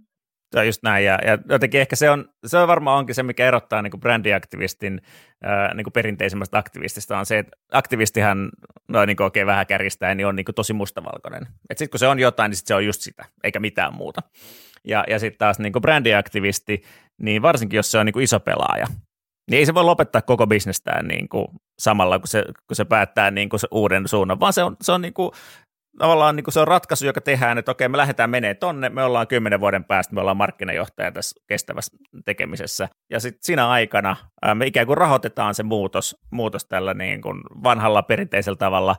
Se 0.51 0.59
on 0.59 0.65
just 0.65 0.83
näin, 0.83 1.05
ja, 1.05 1.19
ja 1.25 1.37
jotenkin 1.49 1.81
ehkä 1.81 1.95
se 1.95 2.09
on, 2.09 2.29
se 2.45 2.57
on 2.57 2.67
varmaan 2.67 2.97
onkin 2.97 3.15
se, 3.15 3.23
mikä 3.23 3.47
erottaa 3.47 3.81
niin 3.81 3.91
kuin 3.91 4.01
brändiaktivistin 4.01 5.01
niin 5.73 5.83
kuin 5.83 5.93
perinteisemmästä 5.93 6.57
aktivistista, 6.57 7.19
on 7.19 7.25
se, 7.25 7.37
että 7.37 7.57
aktivistihan 7.71 8.49
noin 8.87 9.07
niin 9.07 9.21
oikein 9.21 9.47
vähän 9.47 9.67
kärjistäen 9.67 10.17
niin 10.17 10.27
on 10.27 10.35
niin 10.35 10.45
kuin 10.45 10.55
tosi 10.55 10.73
mustavalkoinen. 10.73 11.41
Että 11.41 11.79
sitten 11.79 11.89
kun 11.89 11.99
se 11.99 12.07
on 12.07 12.19
jotain, 12.19 12.49
niin 12.49 12.57
sit 12.57 12.67
se 12.67 12.75
on 12.75 12.85
just 12.85 13.01
sitä, 13.01 13.25
eikä 13.43 13.59
mitään 13.59 13.93
muuta. 13.93 14.21
Ja, 14.83 15.03
ja 15.09 15.19
sitten 15.19 15.37
taas 15.37 15.59
niin 15.59 15.73
kuin 15.73 15.81
brändiaktivisti, 15.81 16.83
niin 17.21 17.41
varsinkin 17.41 17.77
jos 17.77 17.91
se 17.91 17.97
on 17.97 18.05
niin 18.05 18.13
kuin 18.13 18.23
iso 18.23 18.39
pelaaja, 18.39 18.87
niin 19.51 19.59
ei 19.59 19.65
se 19.65 19.73
voi 19.73 19.83
lopettaa 19.83 20.21
koko 20.21 20.47
bisnestään 20.47 21.07
niin 21.07 21.29
kuin 21.29 21.47
samalla, 21.79 22.19
kun 22.19 22.27
se, 22.27 22.43
kun 22.67 22.75
se 22.75 22.85
päättää 22.85 23.31
niin 23.31 23.49
kuin 23.49 23.59
se 23.59 23.67
uuden 23.71 24.07
suunnan, 24.07 24.39
vaan 24.39 24.53
se 24.53 24.63
on, 24.63 24.75
se 24.81 24.91
on 24.91 25.01
niin 25.01 25.13
kuin 25.13 25.31
tavallaan 25.97 26.35
niin 26.35 26.43
kuin 26.43 26.53
se 26.53 26.59
on 26.59 26.67
ratkaisu, 26.67 27.05
joka 27.05 27.21
tehdään, 27.21 27.57
että 27.57 27.71
okei, 27.71 27.89
me 27.89 27.97
lähdetään 27.97 28.29
menee 28.29 28.53
tonne, 28.53 28.89
me 28.89 29.03
ollaan 29.03 29.27
kymmenen 29.27 29.59
vuoden 29.59 29.83
päästä, 29.83 30.13
me 30.13 30.21
ollaan 30.21 30.37
markkinajohtaja 30.37 31.11
tässä 31.11 31.41
kestävässä 31.47 31.97
tekemisessä. 32.25 32.89
Ja 33.09 33.19
sitten 33.19 33.39
siinä 33.43 33.69
aikana 33.69 34.15
me 34.53 34.65
ikään 34.65 34.87
kuin 34.87 34.97
rahoitetaan 34.97 35.55
se 35.55 35.63
muutos, 35.63 36.15
muutos 36.31 36.65
tällä 36.65 36.93
niin 36.93 37.21
kuin 37.21 37.41
vanhalla 37.63 38.03
perinteisellä 38.03 38.57
tavalla. 38.57 38.95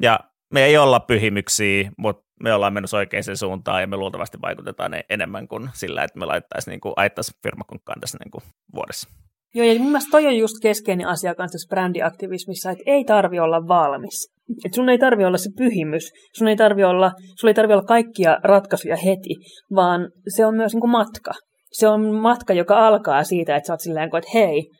Ja 0.00 0.20
me 0.54 0.64
ei 0.64 0.78
olla 0.78 1.00
pyhimyksiä, 1.00 1.90
mutta 1.98 2.32
me 2.42 2.54
ollaan 2.54 2.72
menossa 2.72 2.96
oikeaan 2.96 3.36
suuntaan 3.36 3.80
ja 3.80 3.86
me 3.86 3.96
luultavasti 3.96 4.38
vaikutetaan 4.42 4.92
enemmän 5.10 5.48
kuin 5.48 5.70
sillä, 5.72 6.04
että 6.04 6.18
me 6.18 6.24
laittaisiin 6.24 6.72
niin 6.72 6.80
kuin, 6.80 6.94
firmakunkkaan 7.42 8.00
tässä 8.00 8.18
niin 8.24 8.30
kuin 8.30 8.42
vuodessa. 8.74 9.08
Joo, 9.54 9.66
ja 9.66 9.78
mun 9.78 9.88
mielestä 9.88 10.10
toi 10.10 10.26
on 10.26 10.36
just 10.36 10.54
keskeinen 10.62 11.08
asia 11.08 11.34
kanssa 11.34 11.52
tässä 11.52 11.68
brändiaktivismissa, 11.68 12.70
että 12.70 12.84
ei 12.86 13.04
tarvi 13.04 13.38
olla 13.38 13.68
valmis. 13.68 14.31
Et 14.64 14.74
sun 14.74 14.88
ei 14.88 14.98
tarvi 14.98 15.24
olla 15.24 15.38
se 15.38 15.50
pyhimys, 15.58 16.10
sun 16.38 16.48
ei 16.48 16.56
tarvi 16.56 16.84
olla, 16.84 17.12
sun 17.40 17.48
ei 17.48 17.54
tarvi 17.54 17.72
olla 17.72 17.82
kaikkia 17.82 18.38
ratkaisuja 18.44 18.96
heti, 18.96 19.34
vaan 19.74 20.10
se 20.36 20.46
on 20.46 20.56
myös 20.56 20.72
niin 20.72 20.80
kuin 20.80 20.90
matka. 20.90 21.32
Se 21.72 21.88
on 21.88 22.14
matka, 22.14 22.52
joka 22.52 22.86
alkaa 22.86 23.24
siitä, 23.24 23.56
että 23.56 23.66
sä 23.66 23.72
oot 23.72 23.80
silleen, 23.80 24.04
että 24.04 24.30
hei, 24.34 24.70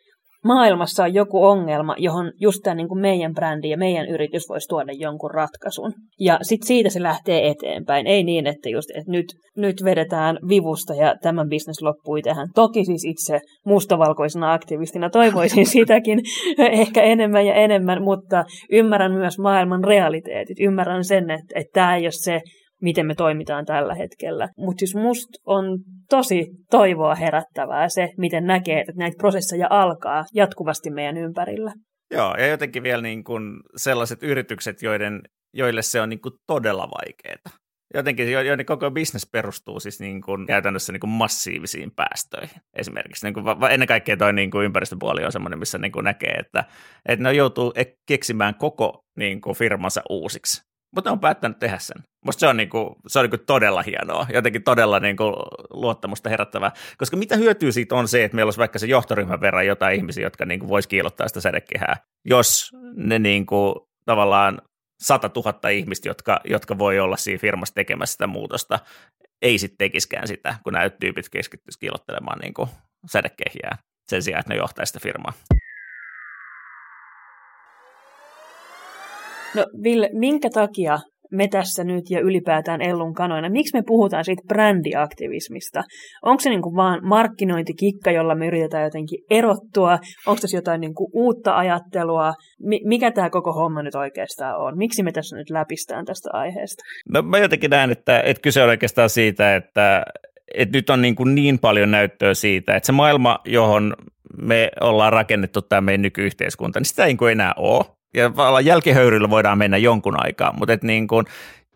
maailmassa 0.43 1.03
on 1.03 1.13
joku 1.13 1.45
ongelma, 1.45 1.95
johon 1.97 2.31
just 2.39 2.59
tämä 2.63 2.75
niin 2.75 2.87
kuin 2.87 3.01
meidän 3.01 3.33
brändi 3.33 3.69
ja 3.69 3.77
meidän 3.77 4.07
yritys 4.07 4.49
voisi 4.49 4.67
tuoda 4.69 4.91
jonkun 4.93 5.31
ratkaisun. 5.31 5.93
Ja 6.19 6.39
sitten 6.41 6.67
siitä 6.67 6.89
se 6.89 7.03
lähtee 7.03 7.49
eteenpäin. 7.49 8.07
Ei 8.07 8.23
niin, 8.23 8.47
että 8.47 8.69
just 8.69 8.89
että 8.89 9.11
nyt, 9.11 9.25
nyt 9.57 9.83
vedetään 9.83 10.39
vivusta 10.49 10.93
ja 10.93 11.15
tämän 11.21 11.49
bisnes 11.49 11.81
loppui 11.81 12.21
tähän. 12.21 12.47
Toki 12.55 12.85
siis 12.85 13.05
itse 13.05 13.39
mustavalkoisena 13.65 14.53
aktivistina 14.53 15.09
toivoisin 15.09 15.65
sitäkin 15.75 16.19
ehkä 16.71 17.01
enemmän 17.01 17.45
ja 17.45 17.53
enemmän, 17.53 18.03
mutta 18.03 18.43
ymmärrän 18.71 19.11
myös 19.11 19.39
maailman 19.39 19.83
realiteetit. 19.83 20.59
Ymmärrän 20.59 21.03
sen, 21.03 21.29
että, 21.29 21.59
että 21.59 21.71
tämä 21.73 21.95
ei 21.95 22.05
ole 22.05 22.11
se 22.11 22.41
miten 22.83 23.05
me 23.05 23.15
toimitaan 23.15 23.65
tällä 23.65 23.95
hetkellä. 23.95 24.49
Mutta 24.57 24.79
siis 24.79 24.95
musta 24.95 25.39
on 25.45 25.79
tosi 26.17 26.47
toivoa 26.71 27.15
herättävää 27.15 27.89
se, 27.89 28.09
miten 28.17 28.45
näkee, 28.45 28.79
että 28.79 28.93
näitä 28.95 29.17
prosesseja 29.17 29.67
alkaa 29.69 30.23
jatkuvasti 30.33 30.89
meidän 30.91 31.17
ympärillä. 31.17 31.73
Joo, 32.11 32.35
ja 32.37 32.47
jotenkin 32.47 32.83
vielä 32.83 33.01
niin 33.01 33.23
kuin 33.23 33.59
sellaiset 33.75 34.23
yritykset, 34.23 34.81
joiden, 34.81 35.21
joille 35.53 35.81
se 35.81 36.01
on 36.01 36.09
niin 36.09 36.21
kuin 36.21 36.33
todella 36.47 36.87
vaikeaa. 36.89 37.57
Jotenkin 37.93 38.31
joiden 38.31 38.65
koko 38.65 38.91
bisnes 38.91 39.29
perustuu 39.31 39.79
siis 39.79 39.99
niin 39.99 40.21
kuin 40.21 40.47
käytännössä 40.47 40.93
niin 40.93 40.99
kuin 40.99 41.09
massiivisiin 41.09 41.91
päästöihin 41.95 42.61
esimerkiksi. 42.73 43.25
Niin 43.25 43.33
kuin, 43.33 43.45
ennen 43.71 43.87
kaikkea 43.87 44.17
tuo 44.17 44.31
niin 44.31 44.51
ympäristöpuoli 44.65 45.25
on 45.25 45.31
sellainen, 45.31 45.59
missä 45.59 45.77
niin 45.77 45.91
kuin 45.91 46.03
näkee, 46.03 46.33
että, 46.39 46.63
että 47.09 47.23
ne 47.23 47.33
joutuu 47.33 47.73
keksimään 48.07 48.55
koko 48.55 49.03
niin 49.17 49.41
kuin 49.41 49.55
firmansa 49.55 50.01
uusiksi 50.09 50.72
mutta 50.95 51.11
on 51.11 51.19
päättänyt 51.19 51.59
tehdä 51.59 51.79
sen. 51.79 52.03
Musta 52.25 52.39
se 52.39 52.47
on, 52.47 52.57
niinku, 52.57 52.95
se 53.07 53.19
on 53.19 53.23
niinku 53.23 53.45
todella 53.45 53.81
hienoa, 53.81 54.27
jotenkin 54.33 54.63
todella 54.63 54.99
niinku 54.99 55.23
luottamusta 55.69 56.29
herättävää. 56.29 56.71
Koska 56.97 57.17
mitä 57.17 57.35
hyötyä 57.35 57.71
siitä 57.71 57.95
on 57.95 58.07
se, 58.07 58.23
että 58.23 58.35
meillä 58.35 58.47
olisi 58.47 58.59
vaikka 58.59 58.79
se 58.79 58.87
johtoryhmän 58.87 59.41
verran 59.41 59.67
jotain 59.67 59.95
ihmisiä, 59.95 60.23
jotka 60.23 60.45
niinku 60.45 60.67
voisi 60.67 60.89
kiilottaa 60.89 61.27
sitä 61.27 61.41
sädekehää, 61.41 61.95
jos 62.25 62.71
ne 62.95 63.19
niinku, 63.19 63.89
tavallaan 64.05 64.61
100 65.01 65.29
000 65.35 65.69
ihmistä, 65.69 66.09
jotka, 66.09 66.39
jotka 66.45 66.77
voi 66.77 66.99
olla 66.99 67.17
siinä 67.17 67.39
firmassa 67.39 67.75
tekemässä 67.75 68.13
sitä 68.13 68.27
muutosta, 68.27 68.79
ei 69.41 69.57
sitten 69.57 69.77
tekiskään 69.77 70.27
sitä, 70.27 70.55
kun 70.63 70.73
nämä 70.73 70.89
tyypit 70.89 71.29
keskittyisi 71.29 71.79
kiilottelemaan 71.79 72.39
niinku 72.39 72.69
sädekehiä 73.11 73.71
sen 74.09 74.23
sijaan, 74.23 74.39
että 74.39 74.53
ne 74.53 74.59
johtaisi 74.59 74.89
sitä 74.89 75.03
firmaa. 75.03 75.33
No 79.55 79.65
Ville, 79.83 80.09
minkä 80.13 80.49
takia 80.49 80.99
me 81.33 81.47
tässä 81.47 81.83
nyt 81.83 82.09
ja 82.09 82.19
ylipäätään 82.19 82.81
Ellun 82.81 83.13
kanoina, 83.13 83.49
miksi 83.49 83.77
me 83.77 83.83
puhutaan 83.87 84.25
siitä 84.25 84.43
brändiaktivismista? 84.47 85.83
Onko 86.21 86.39
se 86.39 86.49
niin 86.49 86.61
kuin 86.61 86.75
vaan 86.75 86.99
markkinointikikka, 87.07 88.11
jolla 88.11 88.35
me 88.35 88.47
yritetään 88.47 88.83
jotenkin 88.83 89.19
erottua? 89.29 89.99
Onko 90.27 90.41
tässä 90.41 90.57
jotain 90.57 90.81
niin 90.81 90.95
kuin 90.95 91.09
uutta 91.13 91.57
ajattelua? 91.57 92.33
mikä 92.85 93.11
tämä 93.11 93.29
koko 93.29 93.53
homma 93.53 93.83
nyt 93.83 93.95
oikeastaan 93.95 94.57
on? 94.57 94.77
Miksi 94.77 95.03
me 95.03 95.11
tässä 95.11 95.37
nyt 95.37 95.49
läpistään 95.49 96.05
tästä 96.05 96.29
aiheesta? 96.33 96.83
No 97.09 97.21
mä 97.21 97.37
jotenkin 97.37 97.69
näen, 97.69 97.91
että, 97.91 98.19
että 98.19 98.41
kyse 98.41 98.63
on 98.63 98.69
oikeastaan 98.69 99.09
siitä, 99.09 99.55
että, 99.55 100.03
että 100.55 100.77
nyt 100.77 100.89
on 100.89 101.01
niin, 101.01 101.15
kuin 101.15 101.35
niin 101.35 101.59
paljon 101.59 101.91
näyttöä 101.91 102.33
siitä, 102.33 102.75
että 102.75 102.87
se 102.87 102.91
maailma, 102.91 103.39
johon 103.45 103.93
me 104.41 104.71
ollaan 104.81 105.13
rakennettu 105.13 105.61
tämä 105.61 105.81
meidän 105.81 106.01
nykyyhteiskunta, 106.01 106.79
niin 106.79 106.85
sitä 106.85 107.05
ei 107.05 107.13
niin 107.13 107.31
enää 107.31 107.53
ole. 107.57 107.85
Ja 108.13 108.31
jälkihöyryllä 108.63 109.29
voidaan 109.29 109.57
mennä 109.57 109.77
jonkun 109.77 110.25
aikaa, 110.25 110.53
mutta 110.53 110.73
että 110.73 110.87
niin 110.87 111.07
kuin, 111.07 111.25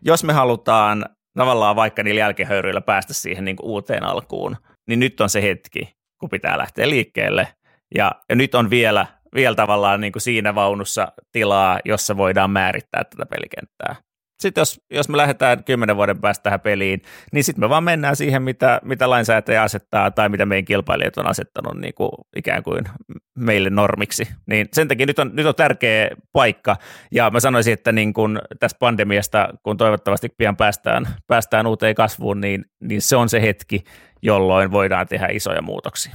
jos 0.02 0.24
me 0.24 0.34
halutaan 0.34 1.06
tavallaan 1.38 1.76
vaikka 1.76 2.04
niillä 2.04 2.20
jälkihöyryillä 2.20 2.82
päästä 2.82 3.14
siihen 3.14 3.46
niin 3.46 3.56
kuin 3.56 3.70
uuteen 3.70 4.04
alkuun, 4.04 4.58
niin 4.88 5.00
nyt 5.00 5.22
on 5.22 5.30
se 5.30 5.42
hetki, 5.42 5.96
kun 6.20 6.30
pitää 6.30 6.58
lähteä 6.58 6.90
liikkeelle. 6.90 7.48
Ja, 7.96 8.12
ja 8.30 8.36
nyt 8.36 8.56
on 8.56 8.70
vielä, 8.70 9.06
vielä 9.36 9.56
tavallaan 9.56 10.02
niin 10.02 10.14
kuin 10.14 10.22
siinä 10.22 10.56
vaunussa 10.56 11.12
tilaa, 11.32 11.80
jossa 11.86 12.18
voidaan 12.18 12.52
määrittää 12.52 13.04
tätä 13.04 13.26
pelikenttää 13.26 14.07
sitten 14.40 14.62
jos, 14.62 14.82
jos 14.92 15.10
me 15.10 15.18
lähdetään 15.18 15.64
kymmenen 15.64 15.96
vuoden 15.96 16.22
päästä 16.22 16.44
tähän 16.44 16.60
peliin, 16.60 17.02
niin 17.32 17.44
sitten 17.44 17.64
me 17.64 17.70
vaan 17.70 17.84
mennään 17.84 18.16
siihen, 18.16 18.44
mitä, 18.44 18.82
mitä 18.84 19.10
lainsäätäjä 19.10 19.64
asettaa 19.64 20.12
tai 20.12 20.30
mitä 20.30 20.46
meidän 20.46 20.66
kilpailijat 20.66 21.18
on 21.18 21.28
asettanut 21.28 21.82
niin 21.82 21.94
kuin 21.94 22.10
ikään 22.36 22.64
kuin 22.64 22.84
meille 23.38 23.70
normiksi. 23.70 24.28
Niin 24.46 24.68
sen 24.74 24.88
takia 24.88 25.06
nyt 25.06 25.20
on, 25.20 25.32
nyt 25.34 25.46
on 25.46 25.56
tärkeä 25.56 26.10
paikka, 26.34 26.76
ja 27.12 27.30
mä 27.30 27.40
sanoisin, 27.40 27.74
että 27.74 27.92
niin 27.92 28.14
kun 28.14 28.42
tästä 28.60 28.80
pandemiasta, 28.80 29.50
kun 29.64 29.78
toivottavasti 29.78 30.30
pian 30.38 30.58
päästään, 30.58 31.08
päästään 31.28 31.68
uuteen 31.68 31.96
kasvuun, 31.96 32.42
niin, 32.42 32.66
niin 32.82 33.02
se 33.02 33.16
on 33.16 33.30
se 33.30 33.42
hetki, 33.42 33.84
jolloin 34.22 34.72
voidaan 34.72 35.08
tehdä 35.08 35.28
isoja 35.32 35.62
muutoksia. 35.62 36.14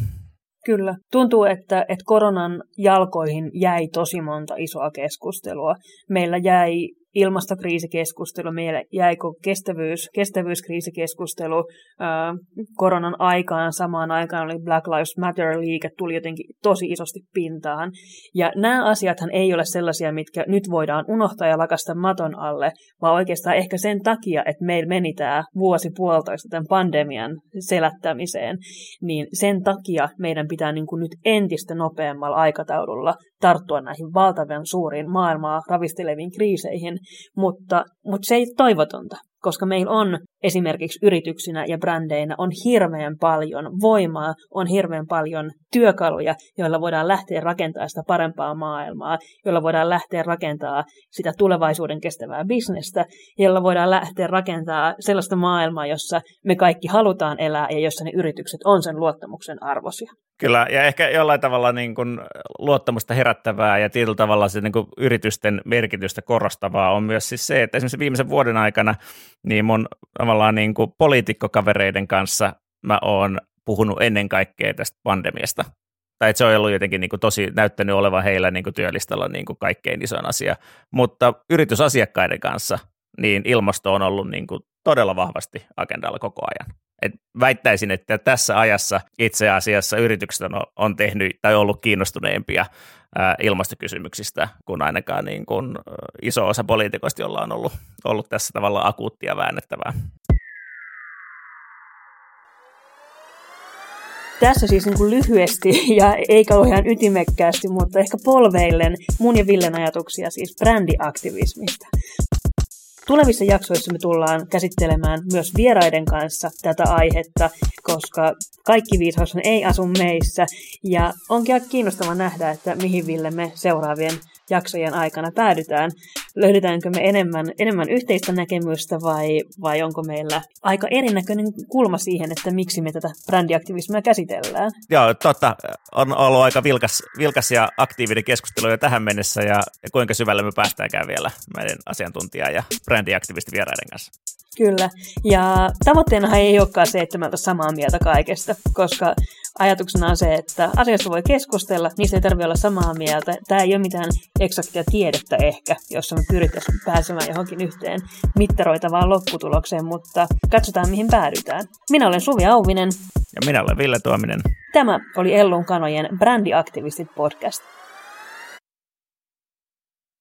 Kyllä. 0.64 0.94
Tuntuu, 1.12 1.44
että, 1.44 1.80
että 1.80 2.04
koronan 2.04 2.62
jalkoihin 2.78 3.50
jäi 3.54 3.88
tosi 3.88 4.20
monta 4.20 4.54
isoa 4.58 4.90
keskustelua. 4.90 5.74
Meillä 6.10 6.36
jäi 6.36 6.88
ilmastokriisikeskustelu, 7.14 8.52
meillä 8.52 8.82
jäikö 8.92 9.28
kestävyys, 9.42 10.10
kestävyyskriisikeskustelu 10.14 11.64
ää, 11.98 12.34
koronan 12.76 13.14
aikaan, 13.18 13.72
samaan 13.72 14.10
aikaan 14.10 14.44
oli 14.44 14.58
Black 14.64 14.86
Lives 14.86 15.16
Matter-liike, 15.18 15.90
tuli 15.98 16.14
jotenkin 16.14 16.46
tosi 16.62 16.86
isosti 16.86 17.20
pintaan. 17.34 17.92
Ja 18.34 18.52
nämä 18.56 18.84
asiathan 18.84 19.30
ei 19.30 19.54
ole 19.54 19.64
sellaisia, 19.64 20.12
mitkä 20.12 20.44
nyt 20.48 20.62
voidaan 20.70 21.04
unohtaa 21.08 21.48
ja 21.48 21.58
lakasta 21.58 21.94
maton 21.94 22.38
alle, 22.38 22.72
vaan 23.02 23.14
oikeastaan 23.14 23.56
ehkä 23.56 23.76
sen 23.76 24.02
takia, 24.02 24.42
että 24.46 24.64
meillä 24.64 24.88
meni 24.88 25.14
tämä 25.14 25.44
vuosi 25.58 25.90
puolitoista 25.96 26.48
tämän 26.50 26.66
pandemian 26.68 27.36
selättämiseen, 27.58 28.58
niin 29.02 29.26
sen 29.32 29.62
takia 29.62 30.08
meidän 30.18 30.48
pitää 30.48 30.72
niin 30.72 30.86
kuin 30.86 31.00
nyt 31.00 31.12
entistä 31.24 31.74
nopeammalla 31.74 32.36
aikataululla 32.36 33.14
tarttua 33.40 33.80
näihin 33.80 34.14
valtavan 34.14 34.66
suuriin 34.66 35.10
maailmaa 35.10 35.60
ravisteleviin 35.68 36.30
kriiseihin, 36.30 36.98
mutta, 37.36 37.84
mutta 38.04 38.26
se 38.28 38.34
ei 38.34 38.46
toivotonta 38.56 39.16
koska 39.42 39.66
meillä 39.66 39.92
on 39.92 40.18
esimerkiksi 40.42 40.98
yrityksinä 41.02 41.64
ja 41.68 41.78
brändeinä 41.78 42.34
on 42.38 42.50
hirveän 42.64 43.16
paljon 43.20 43.64
voimaa, 43.80 44.34
on 44.50 44.66
hirveän 44.66 45.06
paljon 45.06 45.50
työkaluja, 45.72 46.34
joilla 46.58 46.80
voidaan 46.80 47.08
lähteä 47.08 47.40
rakentamaan 47.40 47.88
sitä 47.88 48.02
parempaa 48.06 48.54
maailmaa, 48.54 49.18
joilla 49.44 49.62
voidaan 49.62 49.88
lähteä 49.88 50.22
rakentamaan 50.22 50.84
sitä 51.10 51.32
tulevaisuuden 51.38 52.00
kestävää 52.00 52.44
bisnestä, 52.44 53.06
jolla 53.38 53.62
voidaan 53.62 53.90
lähteä 53.90 54.26
rakentamaan 54.26 54.94
sellaista 55.00 55.36
maailmaa, 55.36 55.86
jossa 55.86 56.20
me 56.44 56.56
kaikki 56.56 56.88
halutaan 56.88 57.40
elää 57.40 57.66
ja 57.70 57.78
jossa 57.78 58.04
ne 58.04 58.10
yritykset 58.14 58.60
on 58.64 58.82
sen 58.82 58.96
luottamuksen 58.96 59.62
arvoisia. 59.62 60.12
Kyllä, 60.42 60.66
ja 60.70 60.82
ehkä 60.82 61.08
jollain 61.08 61.40
tavalla 61.40 61.72
niin 61.72 61.94
kuin 61.94 62.20
luottamusta 62.58 63.14
herättävää 63.14 63.78
ja 63.78 63.90
tietyllä 63.90 64.16
tavalla 64.16 64.48
se 64.48 64.60
niin 64.60 64.72
kuin 64.72 64.86
yritysten 64.96 65.60
merkitystä 65.64 66.22
korostavaa 66.22 66.92
on 66.92 67.02
myös 67.02 67.28
siis 67.28 67.46
se, 67.46 67.62
että 67.62 67.76
esimerkiksi 67.76 67.98
viimeisen 67.98 68.28
vuoden 68.28 68.56
aikana 68.56 68.94
niin 69.46 69.64
mun 69.64 69.88
tavallaan 70.18 70.54
niin 70.54 70.74
kuin 70.74 70.92
poliitikkokavereiden 70.98 72.08
kanssa 72.08 72.52
mä 72.86 72.98
oon 73.02 73.38
puhunut 73.64 74.02
ennen 74.02 74.28
kaikkea 74.28 74.74
tästä 74.74 74.98
pandemiasta. 75.02 75.64
Tai 76.18 76.30
että 76.30 76.38
se 76.38 76.44
on 76.44 76.56
ollut 76.56 76.72
jotenkin 76.72 77.00
niin 77.00 77.10
kuin 77.10 77.20
tosi 77.20 77.50
näyttänyt 77.56 77.94
olevan 77.94 78.24
heillä 78.24 78.50
niin 78.50 78.64
kuin 78.64 78.74
työlistalla 78.74 79.28
niin 79.28 79.44
kuin 79.44 79.58
kaikkein 79.58 80.02
isoin 80.02 80.28
asia. 80.28 80.56
Mutta 80.92 81.34
yritysasiakkaiden 81.50 82.40
kanssa 82.40 82.78
niin 83.20 83.42
ilmasto 83.44 83.94
on 83.94 84.02
ollut 84.02 84.30
niin 84.30 84.46
kuin 84.46 84.60
todella 84.84 85.16
vahvasti 85.16 85.66
agendalla 85.76 86.18
koko 86.18 86.42
ajan. 86.44 86.74
Et 87.02 87.12
väittäisin, 87.40 87.90
että 87.90 88.18
tässä 88.18 88.60
ajassa 88.60 89.00
itse 89.18 89.50
asiassa 89.50 89.96
yritykset 89.96 90.52
on, 90.52 90.62
on 90.76 90.96
tehnyt 90.96 91.32
tai 91.40 91.54
ollut 91.54 91.80
kiinnostuneempia 91.80 92.66
ää, 93.18 93.34
ilmastokysymyksistä 93.42 94.48
kuin 94.64 94.82
ainakaan 94.82 95.24
niin 95.24 95.46
kuin 95.46 95.74
iso 96.22 96.48
osa 96.48 96.64
poliitikoista, 96.64 97.22
jolla 97.22 97.40
on 97.40 97.52
ollut, 97.52 97.72
ollut 98.04 98.28
tässä 98.28 98.50
tavalla 98.52 98.82
akuuttia 98.84 99.36
väännettävää. 99.36 99.92
Tässä 104.40 104.66
siis 104.66 104.86
niin 104.86 104.96
kuin 104.96 105.10
lyhyesti 105.10 105.96
ja 105.96 106.16
ei 106.28 106.44
kauhean 106.44 106.86
ytimekkäästi, 106.86 107.68
mutta 107.68 107.98
ehkä 107.98 108.16
polveillen 108.24 108.96
mun 109.18 109.38
ja 109.38 109.46
Villen 109.46 109.74
ajatuksia 109.74 110.30
siis 110.30 110.56
brändiaktivismista. 110.58 111.86
Tulevissa 113.06 113.44
jaksoissa 113.44 113.92
me 113.92 113.98
tullaan 113.98 114.46
käsittelemään 114.48 115.20
myös 115.32 115.52
vieraiden 115.56 116.04
kanssa 116.04 116.50
tätä 116.62 116.84
aihetta, 116.86 117.50
koska 117.82 118.34
kaikki 118.64 118.98
viisaus 118.98 119.34
ei 119.44 119.64
asu 119.64 119.86
meissä. 119.86 120.46
Ja 120.84 121.12
onkin 121.28 121.54
aika 121.54 121.66
kiinnostava 121.68 122.14
nähdä, 122.14 122.50
että 122.50 122.76
mihin 122.76 123.06
Ville 123.06 123.30
me 123.30 123.52
seuraavien 123.54 124.18
jaksojen 124.52 124.94
aikana 124.94 125.30
päädytään. 125.34 125.90
Löydetäänkö 126.36 126.90
me 126.90 127.08
enemmän, 127.08 127.46
enemmän 127.58 127.88
yhteistä 127.88 128.32
näkemystä 128.32 128.96
vai, 129.02 129.42
vai 129.60 129.82
onko 129.82 130.02
meillä 130.02 130.42
aika 130.62 130.86
erinäköinen 130.90 131.46
kulma 131.68 131.98
siihen, 131.98 132.32
että 132.32 132.50
miksi 132.50 132.82
me 132.82 132.92
tätä 132.92 133.08
brändiaktivismia 133.26 134.02
käsitellään? 134.02 134.70
Joo, 134.90 135.14
totta. 135.14 135.56
On 135.94 136.16
ollut 136.16 136.42
aika 136.42 136.62
vilkas, 136.62 137.02
vilkas 137.18 137.50
ja 137.50 137.68
aktiivinen 137.76 138.24
keskustelu 138.24 138.70
jo 138.70 138.78
tähän 138.78 139.02
mennessä 139.02 139.42
ja, 139.42 139.62
kuinka 139.92 140.14
syvälle 140.14 140.42
me 140.42 140.50
päästäänkään 140.56 141.06
vielä 141.06 141.30
meidän 141.56 141.78
asiantuntija- 141.86 142.50
ja 142.50 142.62
brändiaktivistivieraiden 142.84 143.88
kanssa. 143.90 144.12
Kyllä, 144.56 144.90
ja 145.24 145.70
tavoitteenahan 145.84 146.38
ei 146.38 146.58
olekaan 146.58 146.86
se, 146.86 147.00
että 147.00 147.18
me 147.18 147.28
samaa 147.34 147.72
mieltä 147.72 147.98
kaikesta, 147.98 148.54
koska 148.72 149.14
ajatuksena 149.58 150.08
on 150.08 150.16
se, 150.16 150.34
että 150.34 150.70
asiasta 150.76 151.10
voi 151.10 151.22
keskustella, 151.22 151.90
niistä 151.98 152.16
ei 152.16 152.20
tarvitse 152.20 152.44
olla 152.44 152.56
samaa 152.56 152.94
mieltä. 152.94 153.36
Tämä 153.48 153.60
ei 153.60 153.74
ole 153.74 153.82
mitään 153.82 154.10
eksaktia 154.40 154.84
tiedettä 154.90 155.36
ehkä, 155.36 155.76
jossa 155.90 156.16
me 156.16 156.22
pyrittäisiin 156.28 156.78
pääsemään 156.84 157.28
johonkin 157.28 157.60
yhteen 157.60 158.00
mittaroitavaan 158.38 159.10
lopputulokseen, 159.10 159.84
mutta 159.84 160.26
katsotaan 160.50 160.90
mihin 160.90 161.08
päädytään. 161.10 161.64
Minä 161.90 162.08
olen 162.08 162.20
Suvi 162.20 162.44
Auvinen. 162.44 162.88
Ja 163.16 163.46
minä 163.46 163.62
olen 163.62 163.78
Ville 163.78 163.98
Tuominen. 164.00 164.40
Tämä 164.72 165.00
oli 165.16 165.34
Ellun 165.34 165.64
kanojen 165.64 166.18
Brändiaktivistit 166.18 167.08
podcast. 167.14 167.62